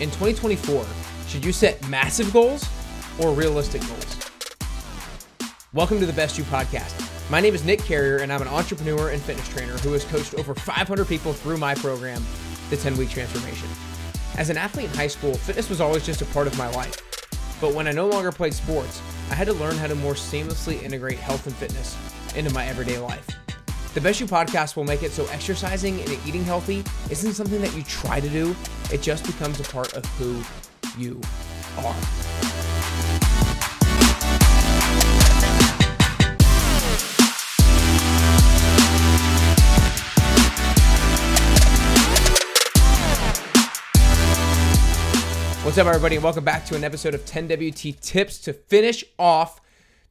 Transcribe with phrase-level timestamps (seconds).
[0.00, 0.86] In 2024,
[1.26, 2.64] should you set massive goals
[3.18, 4.30] or realistic goals?
[5.72, 6.94] Welcome to the Best You podcast.
[7.28, 10.36] My name is Nick Carrier, and I'm an entrepreneur and fitness trainer who has coached
[10.36, 12.24] over 500 people through my program,
[12.70, 13.68] the 10 Week Transformation.
[14.36, 17.02] As an athlete in high school, fitness was always just a part of my life.
[17.60, 19.02] But when I no longer played sports,
[19.32, 21.96] I had to learn how to more seamlessly integrate health and fitness
[22.36, 23.28] into my everyday life.
[23.98, 27.76] The Best You podcast will make it so exercising and eating healthy isn't something that
[27.76, 28.54] you try to do,
[28.92, 30.40] it just becomes a part of who
[30.96, 31.20] you
[31.78, 31.94] are.
[45.64, 49.60] What's up, everybody, and welcome back to an episode of 10WT Tips to finish off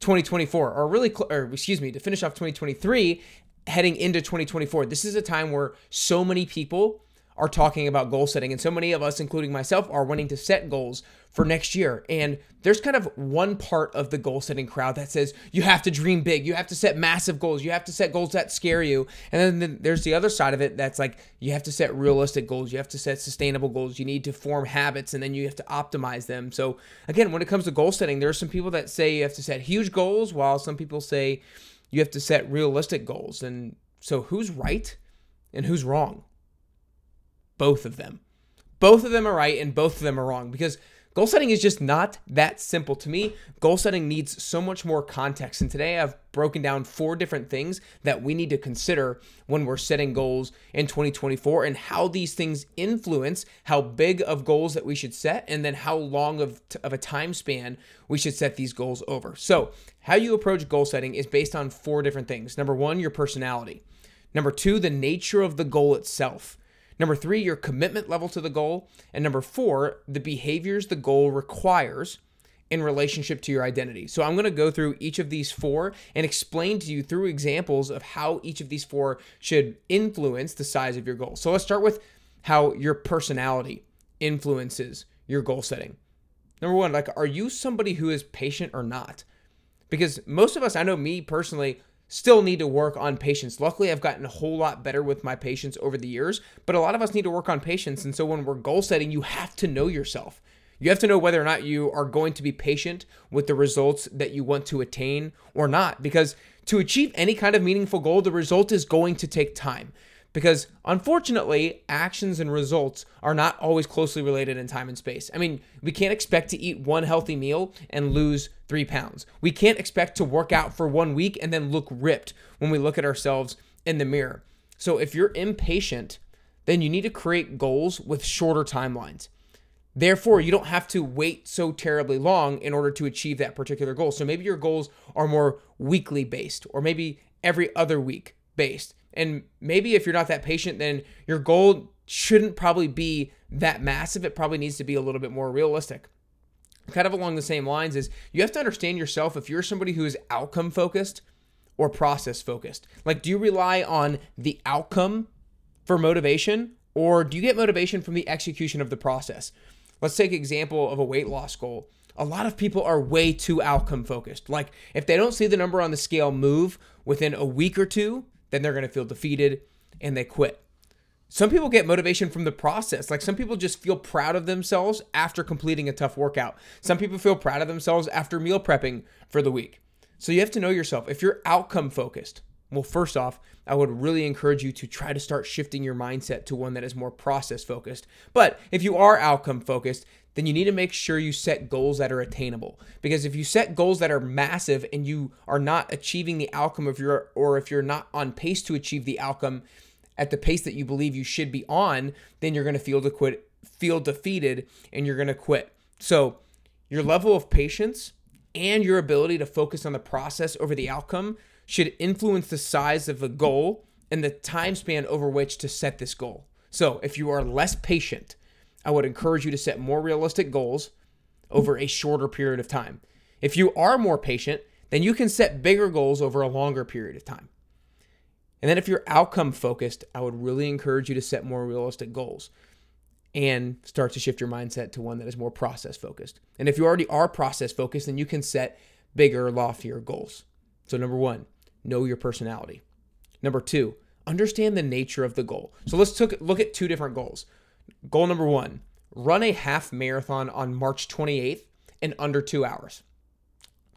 [0.02, 3.22] 2024, or really, cl- or excuse me, to finish off 2023,
[3.68, 4.86] heading into 2024.
[4.86, 7.02] This is a time where so many people
[7.38, 10.36] are talking about goal setting, and so many of us, including myself, are wanting to
[10.36, 12.04] set goals for next year.
[12.10, 15.84] And there's kind of one part of the goal setting crowd that says you have
[15.84, 18.52] to dream big, you have to set massive goals, you have to set goals that
[18.52, 19.06] scare you.
[19.32, 22.48] And then there's the other side of it that's like you have to set realistic
[22.48, 25.46] goals, you have to set sustainable goals, you need to form habits, and then you
[25.46, 26.52] have to optimize them.
[26.52, 29.24] So, again, when it comes to goal setting, there are some people that say you
[29.24, 31.44] have to set huge goals, while some people say
[31.90, 33.44] you have to set realistic goals.
[33.44, 34.96] And so, who's right
[35.54, 36.24] and who's wrong?
[37.58, 38.22] both of them.
[38.80, 40.78] Both of them are right and both of them are wrong because
[41.18, 43.34] goal setting is just not that simple to me.
[43.60, 45.62] Goal setting needs so much more context.
[45.62, 49.78] And today I've broken down four different things that we need to consider when we're
[49.78, 54.94] setting goals in 2024 and how these things influence how big of goals that we
[54.94, 58.72] should set and then how long of, of a time span we should set these
[58.72, 59.36] goals over.
[59.36, 62.60] So, how you approach goal setting is based on four different things.
[62.60, 63.82] Number one, your personality.
[64.36, 66.60] Number two, the nature of the goal itself.
[67.00, 68.90] Number three, your commitment level to the goal.
[69.14, 72.20] And number four, the behaviors the goal requires
[72.70, 74.08] in relationship to your identity.
[74.08, 77.26] So I'm going to go through each of these four and explain to you through
[77.26, 81.36] examples of how each of these four should influence the size of your goal.
[81.36, 82.02] So let's start with
[82.42, 83.84] how your personality
[84.20, 85.96] influences your goal setting.
[86.62, 89.24] Number one, like, are you somebody who is patient or not?
[89.90, 93.60] Because most of us, I know me personally, Still need to work on patience.
[93.60, 96.80] Luckily, I've gotten a whole lot better with my patience over the years, but a
[96.80, 98.06] lot of us need to work on patience.
[98.06, 100.42] And so when we're goal setting, you have to know yourself.
[100.80, 103.56] You have to know whether or not you are going to be patient with the
[103.56, 106.02] results that you want to attain or not.
[106.02, 106.36] Because
[106.66, 109.92] to achieve any kind of meaningful goal, the result is going to take time
[110.38, 115.32] because unfortunately, actions and results are not always closely related in time and space.
[115.34, 119.26] I mean, we can't expect to eat one healthy meal and lose three pounds.
[119.42, 122.78] We can't expect to work out for one week and then look ripped when we
[122.78, 124.44] look at ourselves in the mirror.
[124.78, 126.20] So if you're impatient,
[126.66, 129.30] then you need to create goals with shorter timelines.
[129.96, 133.96] Therefore, you don't have to wait so terribly long in order to achieve that particular
[133.96, 134.12] goal.
[134.12, 138.94] So maybe your goals are more weekly based or maybe every other week based.
[139.18, 144.24] And maybe if you're not that patient, then your goal shouldn't probably be that massive.
[144.24, 146.08] It probably needs to be a little bit more realistic.
[146.92, 149.94] Kind of along the same lines is you have to understand yourself if you're somebody
[149.94, 151.22] who is outcome focused
[151.78, 152.88] or process focused.
[153.04, 155.28] Like, do you rely on the outcome
[155.84, 159.52] for motivation or do you get motivation from the execution of the process?
[160.02, 161.90] Let's take example of a weight loss goal.
[162.16, 164.50] A lot of people are way too outcome focused.
[164.50, 167.86] Like if they don't see the number on the scale move within a week or
[167.86, 169.62] two, then they're going to feel defeated
[170.02, 170.62] and they quit.
[171.30, 173.12] Some people get motivation from the process.
[173.12, 176.56] Like some people just feel proud of themselves after completing a tough workout.
[176.80, 179.82] Some people feel proud of themselves after meal prepping for the week.
[180.20, 181.10] So you have to know yourself.
[181.10, 182.42] If you're outcome focused,
[182.72, 186.46] well, first off, I would really encourage you to try to start shifting your mindset
[186.46, 188.08] to one that is more process focused.
[188.34, 190.06] But if you are outcome focused,
[190.38, 192.80] then you need to make sure you set goals that are attainable.
[193.02, 196.86] Because if you set goals that are massive and you are not achieving the outcome
[196.86, 199.64] of your, or if you're not on pace to achieve the outcome
[200.16, 203.02] at the pace that you believe you should be on, then you're going to feel
[203.02, 205.74] to quit, feel defeated, and you're going to quit.
[205.98, 206.38] So
[206.88, 208.14] your level of patience
[208.54, 213.10] and your ability to focus on the process over the outcome should influence the size
[213.10, 216.46] of the goal and the time span over which to set this goal.
[216.70, 218.36] So if you are less patient
[218.86, 220.92] I would encourage you to set more realistic goals
[221.50, 223.02] over a shorter period of time.
[223.42, 227.16] If you are more patient, then you can set bigger goals over a longer period
[227.16, 227.50] of time.
[228.62, 232.12] And then if you're outcome focused, I would really encourage you to set more realistic
[232.12, 232.50] goals
[233.36, 236.40] and start to shift your mindset to one that is more process focused.
[236.58, 238.80] And if you already are process focused, then you can set
[239.16, 240.46] bigger, loftier goals.
[240.88, 241.46] So, number one,
[241.84, 242.82] know your personality.
[243.44, 243.96] Number two,
[244.26, 245.74] understand the nature of the goal.
[245.86, 247.46] So, let's look at two different goals.
[248.10, 248.82] Goal number one
[249.16, 251.62] run a half marathon on March 28th
[252.02, 253.04] in under two hours.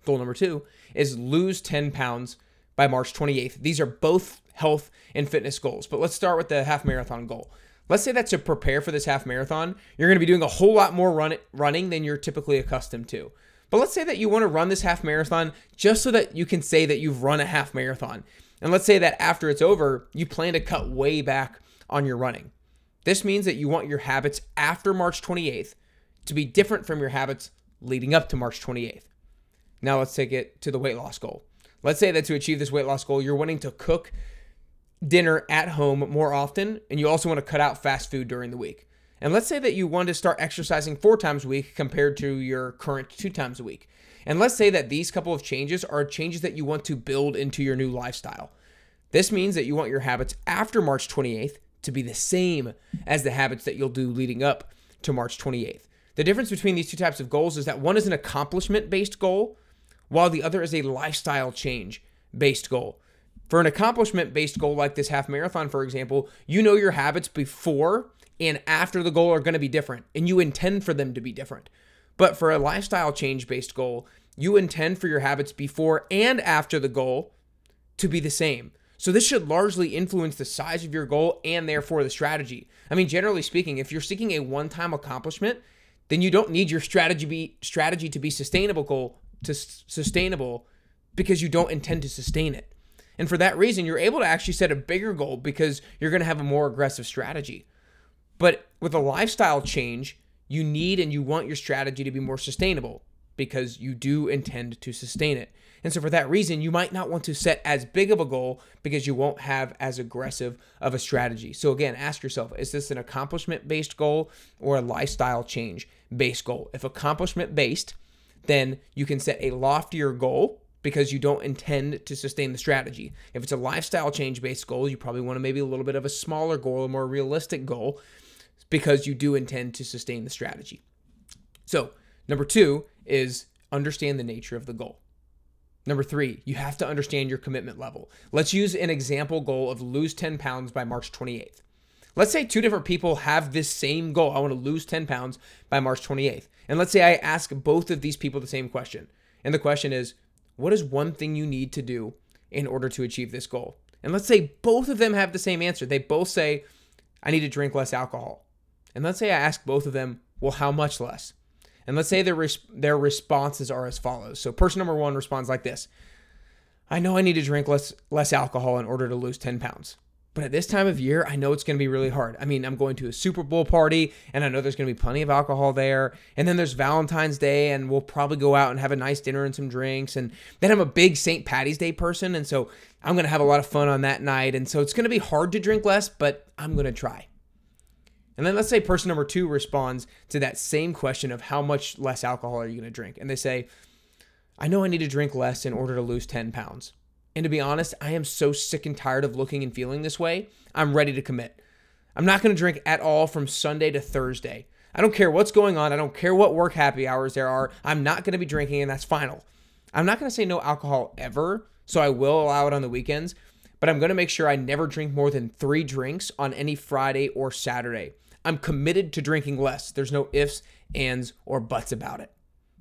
[0.04, 0.62] Goal number two
[0.94, 2.36] is lose 10 pounds
[2.74, 3.56] by March 28th.
[3.60, 7.52] These are both health and fitness goals, but let's start with the half marathon goal.
[7.88, 10.48] Let's say that to prepare for this half marathon, you're going to be doing a
[10.48, 13.32] whole lot more run- running than you're typically accustomed to.
[13.68, 16.46] But let's say that you want to run this half marathon just so that you
[16.46, 18.24] can say that you've run a half marathon.
[18.60, 22.16] And let's say that after it's over, you plan to cut way back on your
[22.16, 22.50] running.
[23.04, 25.74] This means that you want your habits after March 28th
[26.26, 27.50] to be different from your habits
[27.80, 29.04] leading up to March 28th.
[29.82, 31.44] Now let's take it to the weight loss goal.
[31.82, 34.12] Let's say that to achieve this weight loss goal, you're wanting to cook
[35.06, 38.50] dinner at home more often, and you also want to cut out fast food during
[38.50, 38.86] the week.
[39.22, 42.34] And let's say that you want to start exercising four times a week compared to
[42.36, 43.88] your current two times a week.
[44.26, 47.36] And let's say that these couple of changes are changes that you want to build
[47.36, 48.50] into your new lifestyle.
[49.10, 52.74] This means that you want your habits after March 28th to be the same
[53.06, 54.72] as the habits that you'll do leading up
[55.02, 55.82] to March 28th.
[56.16, 59.18] The difference between these two types of goals is that one is an accomplishment based
[59.18, 59.56] goal,
[60.08, 62.02] while the other is a lifestyle change
[62.36, 63.00] based goal.
[63.48, 67.28] For an accomplishment based goal like this half marathon, for example, you know your habits
[67.28, 71.14] before and after the goal are going to be different, and you intend for them
[71.14, 71.68] to be different.
[72.16, 74.06] But for a lifestyle change based goal,
[74.36, 77.34] you intend for your habits before and after the goal
[77.98, 78.72] to be the same.
[79.00, 82.68] So this should largely influence the size of your goal and therefore the strategy.
[82.90, 85.60] I mean, generally speaking, if you're seeking a one-time accomplishment,
[86.08, 90.66] then you don't need your strategy be strategy to be sustainable goal to s- sustainable
[91.14, 92.74] because you don't intend to sustain it.
[93.16, 96.20] And for that reason, you're able to actually set a bigger goal because you're going
[96.20, 97.66] to have a more aggressive strategy.
[98.36, 102.36] But with a lifestyle change, you need and you want your strategy to be more
[102.36, 103.02] sustainable
[103.40, 105.50] because you do intend to sustain it.
[105.82, 108.26] And so, for that reason, you might not want to set as big of a
[108.26, 111.54] goal because you won't have as aggressive of a strategy.
[111.54, 116.44] So, again, ask yourself is this an accomplishment based goal or a lifestyle change based
[116.44, 116.68] goal?
[116.74, 117.94] If accomplishment based,
[118.44, 123.14] then you can set a loftier goal because you don't intend to sustain the strategy.
[123.32, 125.96] If it's a lifestyle change based goal, you probably want to maybe a little bit
[125.96, 128.02] of a smaller goal, a more realistic goal
[128.68, 130.82] because you do intend to sustain the strategy.
[131.64, 131.92] So,
[132.28, 135.00] number two is understand the nature of the goal.
[135.86, 138.10] Number three, you have to understand your commitment level.
[138.32, 141.62] Let's use an example goal of lose 10 pounds by March 28th.
[142.16, 144.32] Let's say two different people have this same goal.
[144.32, 145.38] I want to lose 10 pounds
[145.68, 146.48] by March 28th.
[146.68, 149.08] And let's say I ask both of these people the same question.
[149.42, 150.14] And the question is,
[150.56, 152.14] what is one thing you need to do
[152.50, 153.78] in order to achieve this goal?
[154.02, 155.86] And let's say both of them have the same answer.
[155.86, 156.64] They both say,
[157.22, 158.46] I need to drink less alcohol.
[158.94, 161.32] And let's say I ask both of them, well, how much less?
[161.86, 164.38] And let's say their res- their responses are as follows.
[164.40, 165.88] So person number one responds like this:
[166.90, 169.96] I know I need to drink less less alcohol in order to lose 10 pounds.
[170.32, 172.36] But at this time of year, I know it's going to be really hard.
[172.40, 174.94] I mean, I'm going to a Super Bowl party, and I know there's going to
[174.94, 176.12] be plenty of alcohol there.
[176.36, 179.44] And then there's Valentine's Day, and we'll probably go out and have a nice dinner
[179.44, 180.14] and some drinks.
[180.14, 180.30] And
[180.60, 181.44] then I'm a big St.
[181.44, 182.70] Patty's Day person, and so
[183.02, 184.54] I'm going to have a lot of fun on that night.
[184.54, 187.26] And so it's going to be hard to drink less, but I'm going to try.
[188.40, 191.98] And then let's say person number two responds to that same question of how much
[191.98, 193.18] less alcohol are you going to drink?
[193.20, 193.68] And they say,
[194.58, 196.94] I know I need to drink less in order to lose 10 pounds.
[197.36, 200.18] And to be honest, I am so sick and tired of looking and feeling this
[200.18, 200.48] way.
[200.74, 201.60] I'm ready to commit.
[202.16, 204.68] I'm not going to drink at all from Sunday to Thursday.
[204.94, 205.92] I don't care what's going on.
[205.92, 207.70] I don't care what work happy hours there are.
[207.84, 209.44] I'm not going to be drinking, and that's final.
[209.92, 212.88] I'm not going to say no alcohol ever, so I will allow it on the
[212.88, 213.34] weekends,
[213.80, 216.74] but I'm going to make sure I never drink more than three drinks on any
[216.74, 218.14] Friday or Saturday.
[218.44, 219.92] I'm committed to drinking less.
[219.92, 220.62] There's no ifs,
[220.94, 222.32] ands, or buts about it.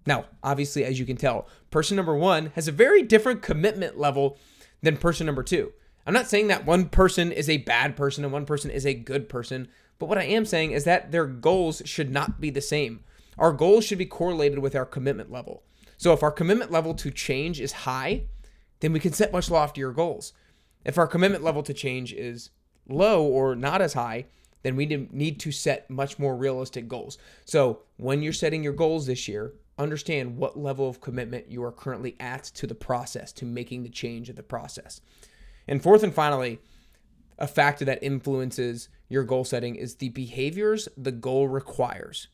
[0.06, 4.38] Now, obviously, as you can tell, person number one has a very different commitment level
[4.82, 5.74] than person number two.
[6.08, 8.94] I'm not saying that one person is a bad person and one person is a
[8.94, 9.68] good person,
[10.00, 13.04] but what I am saying is that their goals should not be the same.
[13.38, 15.64] Our goals should be correlated with our commitment level.
[15.98, 18.24] So if our commitment level to change is high,
[18.80, 20.34] then we can set much loftier goals.
[20.86, 22.50] If our commitment level to change is
[22.88, 24.26] low or not as high,
[24.64, 27.18] then we need to set much more realistic goals.
[27.46, 31.72] So when you're setting your goals this year, understand what level of commitment you are
[31.72, 35.02] currently at to the process, to making the change of the process.
[35.68, 36.60] And fourth and finally,
[37.38, 42.28] a factor that influences your goal setting is the behaviors the goal requires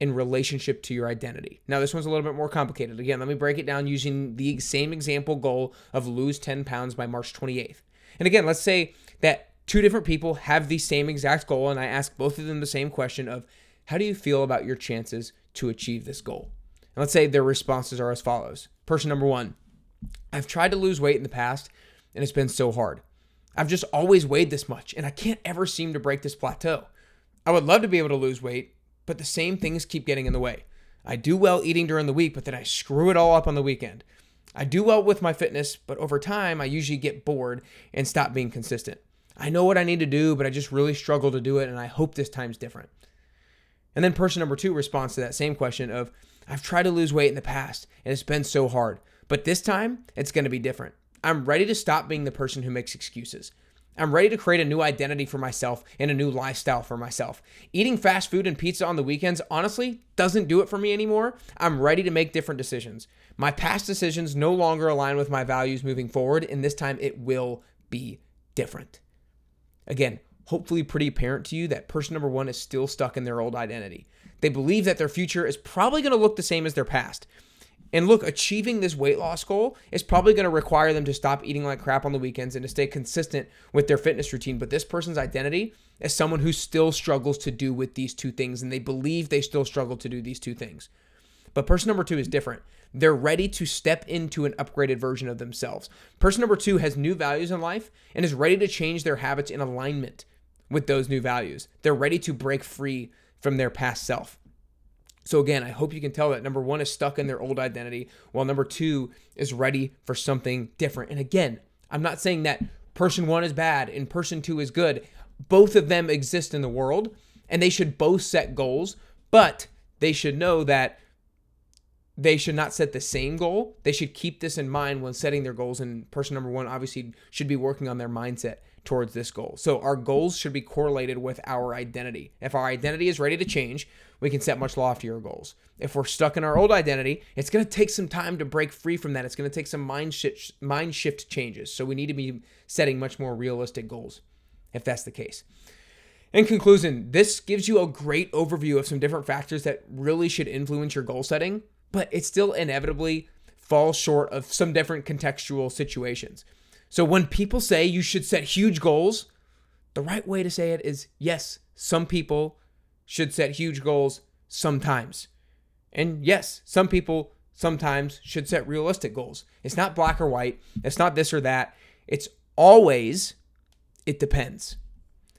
[0.00, 1.60] in relationship to your identity.
[1.66, 3.00] Now, this one's a little bit more complicated.
[3.00, 6.94] Again, let me break it down using the same example goal of lose 10 pounds
[6.94, 7.82] by March 28th.
[8.20, 11.84] And again, let's say that two different people have the same exact goal, and I
[11.84, 13.44] ask both of them the same question of
[13.84, 16.50] how do you feel about your chances to achieve this goal?
[16.80, 18.68] And let's say their responses are as follows.
[18.86, 19.54] Person number one,
[20.32, 21.70] I've tried to lose weight in the past
[22.14, 23.02] and it's been so hard.
[23.56, 26.86] I've just always weighed this much and I can't ever seem to break this plateau.
[27.46, 28.74] I would love to be able to lose weight,
[29.06, 30.64] but the same things keep getting in the way.
[31.04, 33.54] I do well eating during the week, but then I screw it all up on
[33.54, 34.04] the weekend.
[34.54, 37.62] I do well with my fitness, but over time, I usually get bored
[37.94, 39.00] and stop being consistent.
[39.38, 41.68] I know what I need to do, but I just really struggle to do it,
[41.68, 42.88] and I hope this time's different.
[43.94, 46.10] And then person number two responds to that same question of,
[46.48, 49.60] I've tried to lose weight in the past, and it's been so hard, but this
[49.60, 50.94] time, it's gonna be different.
[51.22, 53.52] I'm ready to stop being the person who makes excuses.
[53.96, 57.42] I'm ready to create a new identity for myself and a new lifestyle for myself.
[57.72, 61.36] Eating fast food and pizza on the weekends honestly doesn't do it for me anymore.
[61.56, 63.08] I'm ready to make different decisions.
[63.36, 67.18] My past decisions no longer align with my values moving forward, and this time it
[67.18, 68.20] will be
[68.54, 69.00] different.
[69.88, 73.40] Again, hopefully pretty apparent to you that person number one is still stuck in their
[73.40, 74.06] old identity.
[74.40, 77.26] They believe that their future is probably going to look the same as their past.
[77.92, 81.44] And look, achieving this weight loss goal is probably going to require them to stop
[81.44, 84.58] eating like crap on the weekends and to stay consistent with their fitness routine.
[84.58, 88.62] But this person's identity is someone who still struggles to do with these two things,
[88.62, 90.90] and they believe they still struggle to do these two things.
[91.54, 92.62] But person number two is different.
[92.94, 95.90] They're ready to step into an upgraded version of themselves.
[96.18, 99.50] Person number two has new values in life and is ready to change their habits
[99.50, 100.24] in alignment
[100.70, 101.68] with those new values.
[101.82, 104.38] They're ready to break free from their past self.
[105.24, 107.58] So again, I hope you can tell that number one is stuck in their old
[107.58, 111.10] identity, while number two is ready for something different.
[111.10, 112.64] And again, I'm not saying that
[112.94, 115.06] person one is bad and person two is good.
[115.48, 117.14] Both of them exist in the world
[117.48, 118.96] and they should both set goals,
[119.30, 119.66] but
[120.00, 120.98] they should know that
[122.20, 123.78] they should not set the same goal.
[123.84, 125.78] They should keep this in mind when setting their goals.
[125.78, 129.54] And person number one obviously should be working on their mindset towards this goal.
[129.56, 132.32] So our goals should be correlated with our identity.
[132.40, 135.54] If our identity is ready to change, we can set much loftier goals.
[135.78, 138.72] If we're stuck in our old identity, it's going to take some time to break
[138.72, 139.24] free from that.
[139.24, 141.72] It's going to take some mind shift, mind shift changes.
[141.72, 144.22] So we need to be setting much more realistic goals
[144.72, 145.44] if that's the case.
[146.32, 150.48] In conclusion, this gives you a great overview of some different factors that really should
[150.48, 156.44] influence your goal setting, but it still inevitably falls short of some different contextual situations.
[156.88, 159.26] So when people say you should set huge goals,
[159.94, 162.58] the right way to say it is yes, some people
[163.04, 165.28] should set huge goals sometimes.
[165.92, 169.44] And yes, some people sometimes should set realistic goals.
[169.62, 171.74] It's not black or white, it's not this or that.
[172.06, 173.34] It's always,
[174.06, 174.76] it depends.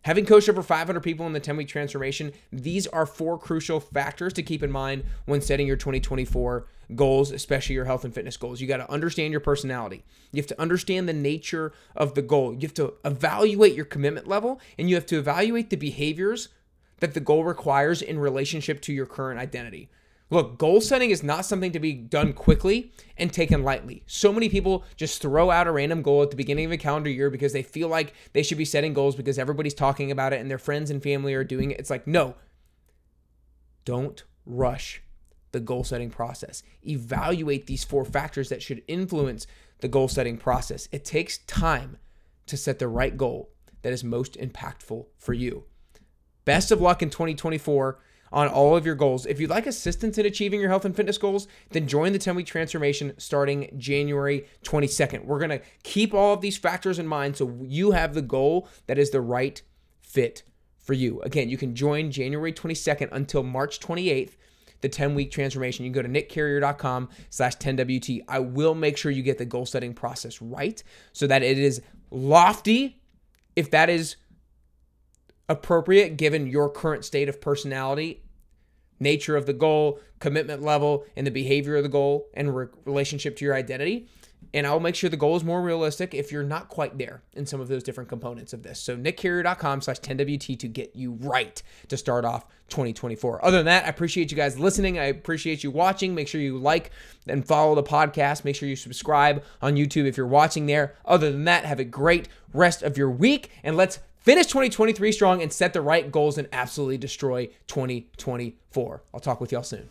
[0.03, 4.32] Having coached over 500 people in the 10 week transformation, these are four crucial factors
[4.34, 6.65] to keep in mind when setting your 2024
[6.96, 8.62] goals, especially your health and fitness goals.
[8.62, 10.06] You got to understand your personality.
[10.32, 12.53] You have to understand the nature of the goal.
[12.53, 16.48] You have to evaluate your commitment level and you have to evaluate the behaviors
[17.00, 19.89] that the goal requires in relationship to your current identity.
[20.31, 24.03] Look, goal setting is not something to be done quickly and taken lightly.
[24.05, 27.09] So many people just throw out a random goal at the beginning of a calendar
[27.09, 30.39] year because they feel like they should be setting goals because everybody's talking about it
[30.39, 31.79] and their friends and family are doing it.
[31.79, 32.36] It's like, no,
[33.86, 35.01] don't rush
[35.51, 36.62] the goal setting process.
[36.88, 39.48] Evaluate these four factors that should influence
[39.79, 40.88] the goal setting process.
[40.91, 41.98] It takes time
[42.45, 43.50] to set the right goal
[43.81, 45.63] that is most impactful for you.
[46.45, 48.00] Best of luck in 2024
[48.31, 49.25] on all of your goals.
[49.25, 52.36] If you'd like assistance in achieving your health and fitness goals, then join the 10
[52.36, 55.25] week transformation starting January 22nd.
[55.25, 58.67] We're going to keep all of these factors in mind so you have the goal
[58.88, 59.62] that is the right
[60.01, 60.43] fit
[60.77, 61.21] for you.
[61.21, 64.31] Again, you can join January 22nd until March 28th.
[64.81, 65.83] The 10 week transformation.
[65.83, 68.21] You can go to nickcarrier.com slash 10WT.
[68.29, 70.81] I will make sure you get the goal setting process right
[71.12, 71.81] so that it is
[72.12, 73.01] lofty
[73.57, 74.15] if that is
[75.50, 78.24] appropriate given your current state of personality,
[79.00, 83.36] nature of the goal, commitment level, and the behavior of the goal and re- relationship
[83.38, 84.08] to your identity.
[84.53, 87.46] And I'll make sure the goal is more realistic if you're not quite there in
[87.46, 88.79] some of those different components of this.
[88.79, 93.46] So nickcarrier.com slash 10WT to get you right to start off 2024.
[93.46, 94.98] Other than that, I appreciate you guys listening.
[94.98, 96.15] I appreciate you watching.
[96.15, 96.91] Make sure you like
[97.27, 98.44] and follow the podcast.
[98.44, 100.96] Make sure you subscribe on YouTube if you're watching there.
[101.06, 105.41] Other than that, have a great rest of your week and let's finish 2023 strong
[105.41, 109.01] and set the right goals and absolutely destroy 2024.
[109.12, 109.89] I'll talk with y'all soon.